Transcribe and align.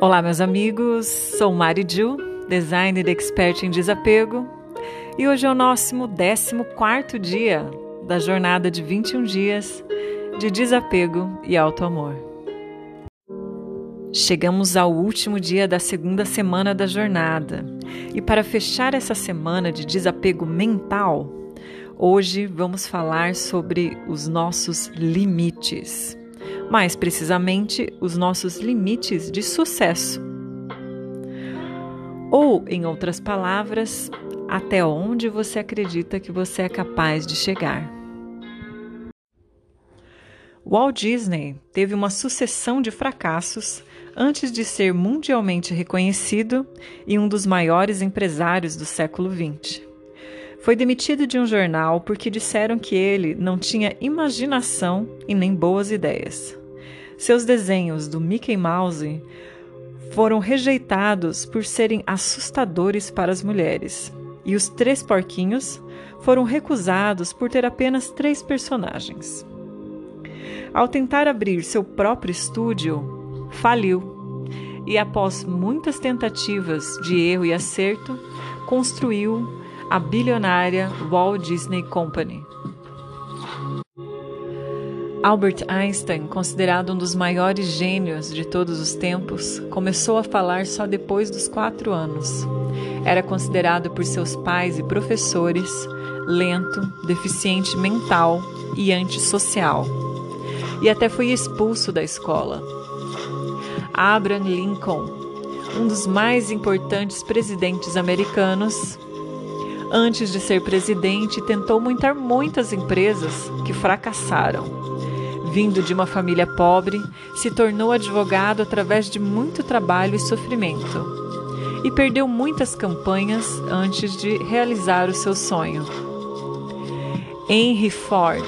Olá, 0.00 0.20
meus 0.20 0.40
amigos. 0.40 1.06
Sou 1.06 1.52
Mari 1.52 1.86
Ju, 1.88 2.16
designer 2.48 3.08
expert 3.08 3.62
em 3.62 3.70
desapego, 3.70 4.46
e 5.16 5.26
hoje 5.28 5.46
é 5.46 5.50
o 5.50 5.54
nosso 5.54 5.94
14 6.08 7.18
dia 7.18 7.64
da 8.06 8.18
jornada 8.18 8.70
de 8.70 8.82
21 8.82 9.22
dias 9.22 9.84
de 10.38 10.50
desapego 10.50 11.38
e 11.44 11.56
auto-amor. 11.56 12.16
Chegamos 14.12 14.76
ao 14.76 14.92
último 14.92 15.38
dia 15.38 15.66
da 15.66 15.78
segunda 15.78 16.24
semana 16.24 16.74
da 16.74 16.86
jornada, 16.86 17.64
e 18.12 18.20
para 18.20 18.42
fechar 18.42 18.94
essa 18.94 19.14
semana 19.14 19.70
de 19.70 19.86
desapego 19.86 20.44
mental, 20.44 21.32
hoje 21.96 22.46
vamos 22.46 22.86
falar 22.86 23.36
sobre 23.36 23.96
os 24.08 24.26
nossos 24.26 24.88
limites 24.88 26.18
mais 26.70 26.96
precisamente, 26.96 27.92
os 28.00 28.16
nossos 28.16 28.58
limites 28.58 29.30
de 29.30 29.42
sucesso. 29.42 30.20
Ou, 32.30 32.64
em 32.68 32.84
outras 32.84 33.20
palavras, 33.20 34.10
até 34.48 34.84
onde 34.84 35.28
você 35.28 35.60
acredita 35.60 36.18
que 36.18 36.32
você 36.32 36.62
é 36.62 36.68
capaz 36.68 37.26
de 37.26 37.36
chegar. 37.36 37.92
Walt 40.66 40.98
Disney 40.98 41.56
teve 41.72 41.94
uma 41.94 42.08
sucessão 42.08 42.80
de 42.80 42.90
fracassos 42.90 43.84
antes 44.16 44.50
de 44.50 44.64
ser 44.64 44.94
mundialmente 44.94 45.74
reconhecido 45.74 46.66
e 47.06 47.18
um 47.18 47.28
dos 47.28 47.44
maiores 47.44 48.00
empresários 48.00 48.74
do 48.74 48.84
século 48.84 49.30
XX. 49.30 49.93
Foi 50.64 50.74
demitido 50.74 51.26
de 51.26 51.38
um 51.38 51.44
jornal 51.44 52.00
porque 52.00 52.30
disseram 52.30 52.78
que 52.78 52.94
ele 52.94 53.34
não 53.34 53.58
tinha 53.58 53.94
imaginação 54.00 55.06
e 55.28 55.34
nem 55.34 55.54
boas 55.54 55.90
ideias. 55.90 56.58
Seus 57.18 57.44
desenhos 57.44 58.08
do 58.08 58.18
Mickey 58.18 58.56
Mouse 58.56 59.22
foram 60.12 60.38
rejeitados 60.38 61.44
por 61.44 61.66
serem 61.66 62.02
assustadores 62.06 63.10
para 63.10 63.30
as 63.30 63.42
mulheres, 63.42 64.10
e 64.42 64.56
os 64.56 64.70
Três 64.70 65.02
Porquinhos 65.02 65.82
foram 66.20 66.44
recusados 66.44 67.30
por 67.30 67.50
ter 67.50 67.66
apenas 67.66 68.08
três 68.08 68.42
personagens. 68.42 69.44
Ao 70.72 70.88
tentar 70.88 71.28
abrir 71.28 71.62
seu 71.62 71.84
próprio 71.84 72.32
estúdio, 72.32 73.50
faliu 73.50 74.48
e, 74.86 74.96
após 74.96 75.44
muitas 75.44 75.98
tentativas 75.98 76.96
de 77.02 77.20
erro 77.20 77.44
e 77.44 77.52
acerto, 77.52 78.18
construiu 78.66 79.62
a 79.94 80.00
bilionária 80.00 80.90
Walt 81.08 81.46
Disney 81.46 81.80
Company. 81.84 82.44
Albert 85.22 85.64
Einstein, 85.68 86.26
considerado 86.26 86.92
um 86.92 86.98
dos 86.98 87.14
maiores 87.14 87.68
gênios 87.68 88.34
de 88.34 88.44
todos 88.44 88.80
os 88.80 88.96
tempos, 88.96 89.60
começou 89.70 90.18
a 90.18 90.24
falar 90.24 90.66
só 90.66 90.84
depois 90.84 91.30
dos 91.30 91.46
quatro 91.46 91.92
anos. 91.92 92.44
Era 93.04 93.22
considerado 93.22 93.88
por 93.88 94.04
seus 94.04 94.34
pais 94.34 94.80
e 94.80 94.82
professores 94.82 95.70
lento, 96.26 96.80
deficiente 97.06 97.76
mental 97.76 98.42
e 98.76 98.92
antissocial. 98.92 99.86
E 100.82 100.90
até 100.90 101.08
foi 101.08 101.28
expulso 101.28 101.92
da 101.92 102.02
escola. 102.02 102.60
Abraham 103.92 104.42
Lincoln, 104.42 105.04
um 105.78 105.86
dos 105.86 106.04
mais 106.04 106.50
importantes 106.50 107.22
presidentes 107.22 107.96
americanos, 107.96 108.98
Antes 109.96 110.32
de 110.32 110.40
ser 110.40 110.60
presidente, 110.60 111.40
tentou 111.40 111.80
montar 111.80 112.16
muitas 112.16 112.72
empresas 112.72 113.48
que 113.64 113.72
fracassaram. 113.72 114.64
Vindo 115.52 115.80
de 115.84 115.94
uma 115.94 116.04
família 116.04 116.48
pobre, 116.48 117.00
se 117.36 117.48
tornou 117.48 117.92
advogado 117.92 118.60
através 118.60 119.08
de 119.08 119.20
muito 119.20 119.62
trabalho 119.62 120.16
e 120.16 120.18
sofrimento. 120.18 121.80
E 121.84 121.92
perdeu 121.92 122.26
muitas 122.26 122.74
campanhas 122.74 123.46
antes 123.70 124.16
de 124.16 124.36
realizar 124.36 125.08
o 125.08 125.14
seu 125.14 125.32
sonho. 125.32 125.86
Henry 127.48 127.88
Ford, 127.88 128.44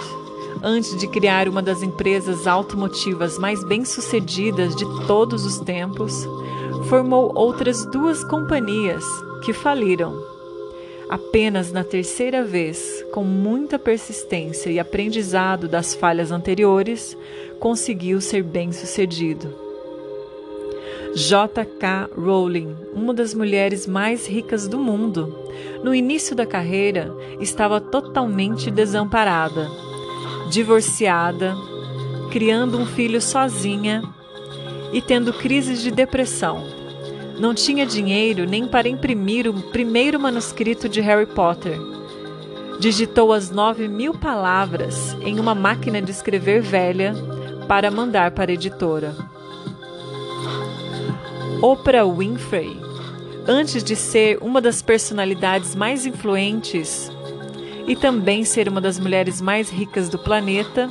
antes 0.60 0.96
de 0.96 1.06
criar 1.06 1.48
uma 1.48 1.62
das 1.62 1.80
empresas 1.80 2.48
automotivas 2.48 3.38
mais 3.38 3.62
bem-sucedidas 3.62 4.74
de 4.74 4.84
todos 5.06 5.46
os 5.46 5.60
tempos, 5.60 6.28
formou 6.88 7.30
outras 7.36 7.86
duas 7.86 8.24
companhias 8.24 9.04
que 9.44 9.52
faliram 9.52 10.34
Apenas 11.08 11.70
na 11.70 11.84
terceira 11.84 12.42
vez, 12.42 13.04
com 13.12 13.22
muita 13.22 13.78
persistência 13.78 14.70
e 14.70 14.80
aprendizado 14.80 15.68
das 15.68 15.94
falhas 15.94 16.32
anteriores, 16.32 17.16
conseguiu 17.60 18.20
ser 18.20 18.42
bem-sucedido. 18.42 19.54
J.K. 21.14 22.10
Rowling, 22.16 22.76
uma 22.92 23.14
das 23.14 23.32
mulheres 23.34 23.86
mais 23.86 24.26
ricas 24.26 24.66
do 24.66 24.78
mundo, 24.78 25.32
no 25.82 25.94
início 25.94 26.34
da 26.34 26.44
carreira 26.44 27.14
estava 27.40 27.80
totalmente 27.80 28.68
desamparada, 28.68 29.70
divorciada, 30.50 31.54
criando 32.32 32.78
um 32.78 32.84
filho 32.84 33.22
sozinha 33.22 34.02
e 34.92 35.00
tendo 35.00 35.32
crises 35.32 35.80
de 35.80 35.92
depressão 35.92 36.85
não 37.38 37.54
tinha 37.54 37.84
dinheiro 37.84 38.46
nem 38.46 38.66
para 38.66 38.88
imprimir 38.88 39.48
o 39.48 39.52
primeiro 39.70 40.18
manuscrito 40.18 40.88
de 40.88 41.00
Harry 41.00 41.26
Potter. 41.26 41.78
Digitou 42.78 43.32
as 43.32 43.50
nove 43.50 43.88
mil 43.88 44.14
palavras 44.14 45.16
em 45.22 45.38
uma 45.40 45.54
máquina 45.54 46.00
de 46.00 46.10
escrever 46.10 46.60
velha 46.60 47.14
para 47.66 47.90
mandar 47.90 48.30
para 48.32 48.50
a 48.50 48.54
editora. 48.54 49.14
Oprah 51.62 52.04
Winfrey, 52.04 52.78
antes 53.48 53.82
de 53.82 53.96
ser 53.96 54.38
uma 54.42 54.60
das 54.60 54.82
personalidades 54.82 55.74
mais 55.74 56.04
influentes 56.04 57.10
e 57.86 57.96
também 57.96 58.44
ser 58.44 58.68
uma 58.68 58.80
das 58.80 58.98
mulheres 58.98 59.40
mais 59.40 59.70
ricas 59.70 60.08
do 60.08 60.18
planeta, 60.18 60.90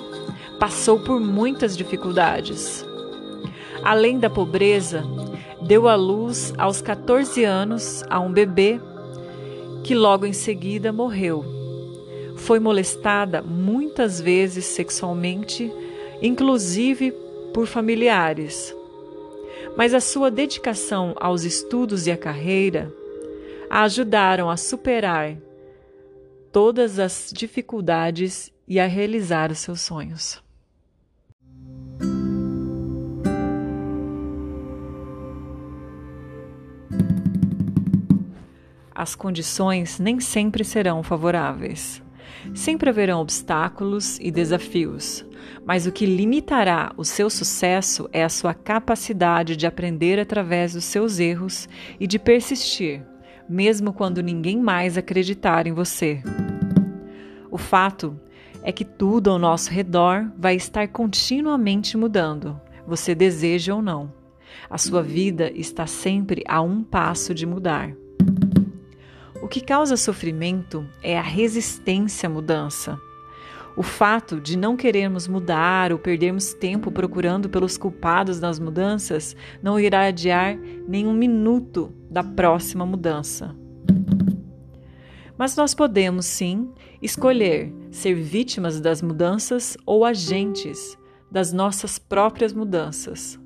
passou 0.59 0.99
por 0.99 1.19
muitas 1.19 1.77
dificuldades. 1.77 2.85
Além 3.83 4.17
da 4.17 4.29
pobreza, 4.29 5.03
deu 5.65 5.87
à 5.87 5.95
luz 5.95 6.53
aos 6.59 6.79
14 6.79 7.43
anos 7.43 8.03
a 8.07 8.19
um 8.19 8.31
bebê 8.31 8.79
que 9.83 9.95
logo 9.95 10.23
em 10.23 10.33
seguida 10.33 10.93
morreu. 10.93 11.43
Foi 12.37 12.59
molestada 12.59 13.41
muitas 13.41 14.21
vezes 14.21 14.65
sexualmente, 14.65 15.73
inclusive 16.21 17.11
por 17.51 17.65
familiares. 17.65 18.75
Mas 19.75 19.95
a 19.95 19.99
sua 19.99 20.29
dedicação 20.29 21.15
aos 21.19 21.43
estudos 21.43 22.05
e 22.05 22.11
à 22.11 22.17
carreira 22.17 22.93
a 23.67 23.81
ajudaram 23.83 24.51
a 24.51 24.57
superar 24.57 25.35
todas 26.51 26.99
as 26.99 27.31
dificuldades 27.33 28.53
e 28.67 28.79
a 28.79 28.85
realizar 28.85 29.51
os 29.51 29.59
seus 29.59 29.81
sonhos. 29.81 30.44
As 38.95 39.13
condições 39.13 39.99
nem 39.99 40.21
sempre 40.21 40.63
serão 40.63 41.03
favoráveis. 41.03 42.01
Sempre 42.53 42.89
haverão 42.89 43.19
obstáculos 43.19 44.17
e 44.19 44.31
desafios, 44.31 45.25
mas 45.65 45.85
o 45.85 45.91
que 45.91 46.05
limitará 46.05 46.93
o 46.95 47.03
seu 47.03 47.29
sucesso 47.29 48.07
é 48.13 48.23
a 48.23 48.29
sua 48.29 48.53
capacidade 48.53 49.57
de 49.57 49.67
aprender 49.67 50.19
através 50.19 50.73
dos 50.73 50.85
seus 50.85 51.19
erros 51.19 51.67
e 51.99 52.07
de 52.07 52.17
persistir, 52.17 53.03
mesmo 53.49 53.91
quando 53.91 54.23
ninguém 54.23 54.59
mais 54.59 54.97
acreditar 54.97 55.67
em 55.67 55.73
você. 55.73 56.21
O 57.51 57.57
fato 57.57 58.19
é 58.63 58.71
que 58.71 58.85
tudo 58.85 59.29
ao 59.29 59.39
nosso 59.39 59.71
redor 59.71 60.31
vai 60.37 60.55
estar 60.55 60.87
continuamente 60.87 61.97
mudando, 61.97 62.59
você 62.87 63.13
deseja 63.13 63.75
ou 63.75 63.81
não. 63.81 64.11
A 64.69 64.77
sua 64.77 65.03
vida 65.03 65.51
está 65.53 65.85
sempre 65.85 66.43
a 66.47 66.61
um 66.61 66.83
passo 66.83 67.33
de 67.33 67.45
mudar. 67.45 68.04
O 69.45 69.47
que 69.47 69.61
causa 69.61 69.95
sofrimento 69.95 70.89
é 71.03 71.15
a 71.15 71.21
resistência 71.21 72.25
à 72.25 72.29
mudança. 72.31 72.99
O 73.77 73.83
fato 73.83 74.41
de 74.41 74.57
não 74.57 74.75
querermos 74.75 75.27
mudar 75.27 75.91
ou 75.91 75.99
perdermos 75.99 76.55
tempo 76.55 76.91
procurando 76.91 77.47
pelos 77.47 77.77
culpados 77.77 78.39
das 78.39 78.57
mudanças 78.57 79.35
não 79.61 79.79
irá 79.79 80.07
adiar 80.07 80.57
nem 80.87 81.05
um 81.05 81.13
minuto 81.13 81.93
da 82.09 82.23
próxima 82.23 82.87
mudança. 82.87 83.55
Mas 85.37 85.55
nós 85.55 85.75
podemos 85.75 86.25
sim 86.25 86.73
escolher 86.99 87.71
ser 87.91 88.15
vítimas 88.15 88.81
das 88.81 88.99
mudanças 88.99 89.77
ou 89.85 90.03
agentes 90.03 90.97
das 91.29 91.53
nossas 91.53 91.99
próprias 91.99 92.51
mudanças. 92.51 93.39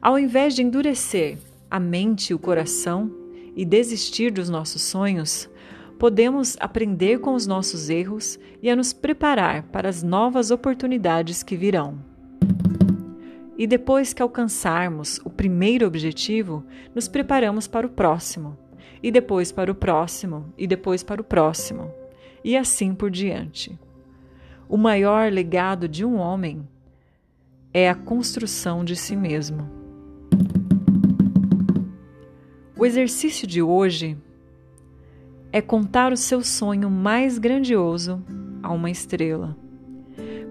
Ao 0.00 0.16
invés 0.16 0.54
de 0.54 0.62
endurecer 0.62 1.38
a 1.68 1.80
mente 1.80 2.30
e 2.30 2.34
o 2.34 2.38
coração, 2.38 3.25
e 3.56 3.64
desistir 3.64 4.30
dos 4.30 4.50
nossos 4.50 4.82
sonhos, 4.82 5.48
podemos 5.98 6.56
aprender 6.60 7.18
com 7.20 7.34
os 7.34 7.46
nossos 7.46 7.88
erros 7.88 8.38
e 8.62 8.68
a 8.68 8.76
nos 8.76 8.92
preparar 8.92 9.62
para 9.64 9.88
as 9.88 10.02
novas 10.02 10.50
oportunidades 10.50 11.42
que 11.42 11.56
virão. 11.56 11.98
E 13.56 13.66
depois 13.66 14.12
que 14.12 14.20
alcançarmos 14.20 15.18
o 15.24 15.30
primeiro 15.30 15.86
objetivo, 15.86 16.62
nos 16.94 17.08
preparamos 17.08 17.66
para 17.66 17.86
o 17.86 17.90
próximo, 17.90 18.58
e 19.02 19.10
depois 19.10 19.50
para 19.50 19.72
o 19.72 19.74
próximo, 19.74 20.52
e 20.58 20.66
depois 20.66 21.02
para 21.02 21.22
o 21.22 21.24
próximo, 21.24 21.90
e 22.44 22.54
assim 22.54 22.94
por 22.94 23.10
diante. 23.10 23.78
O 24.68 24.76
maior 24.76 25.32
legado 25.32 25.88
de 25.88 26.04
um 26.04 26.16
homem 26.16 26.68
é 27.72 27.88
a 27.88 27.94
construção 27.94 28.84
de 28.84 28.94
si 28.94 29.16
mesmo. 29.16 29.75
O 32.86 32.88
exercício 32.88 33.48
de 33.48 33.60
hoje 33.60 34.16
é 35.50 35.60
contar 35.60 36.12
o 36.12 36.16
seu 36.16 36.40
sonho 36.40 36.88
mais 36.88 37.36
grandioso 37.36 38.24
a 38.62 38.72
uma 38.72 38.88
estrela. 38.88 39.56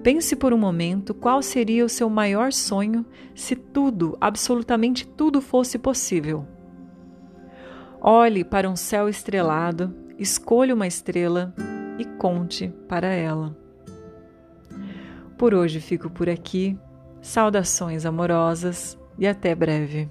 Pense 0.04 0.36
por 0.36 0.52
um 0.52 0.58
momento 0.58 1.14
qual 1.14 1.42
seria 1.42 1.86
o 1.86 1.88
seu 1.88 2.10
maior 2.10 2.52
sonho 2.52 3.06
se 3.34 3.56
tudo, 3.56 4.18
absolutamente 4.20 5.08
tudo 5.08 5.40
fosse 5.40 5.80
possível. 5.80 6.46
Olhe 8.02 8.44
para 8.44 8.70
um 8.70 8.76
céu 8.76 9.08
estrelado, 9.08 9.96
escolha 10.20 10.76
uma 10.76 10.88
estrela 10.88 11.56
e 11.98 12.04
conte 12.04 12.68
para 12.90 13.08
ela. 13.08 13.58
Por 15.38 15.54
hoje 15.54 15.80
fico 15.80 16.10
por 16.10 16.28
aqui. 16.28 16.78
Saudações 17.22 18.06
amorosas 18.06 19.00
e 19.18 19.26
até 19.26 19.56
breve. 19.56 20.10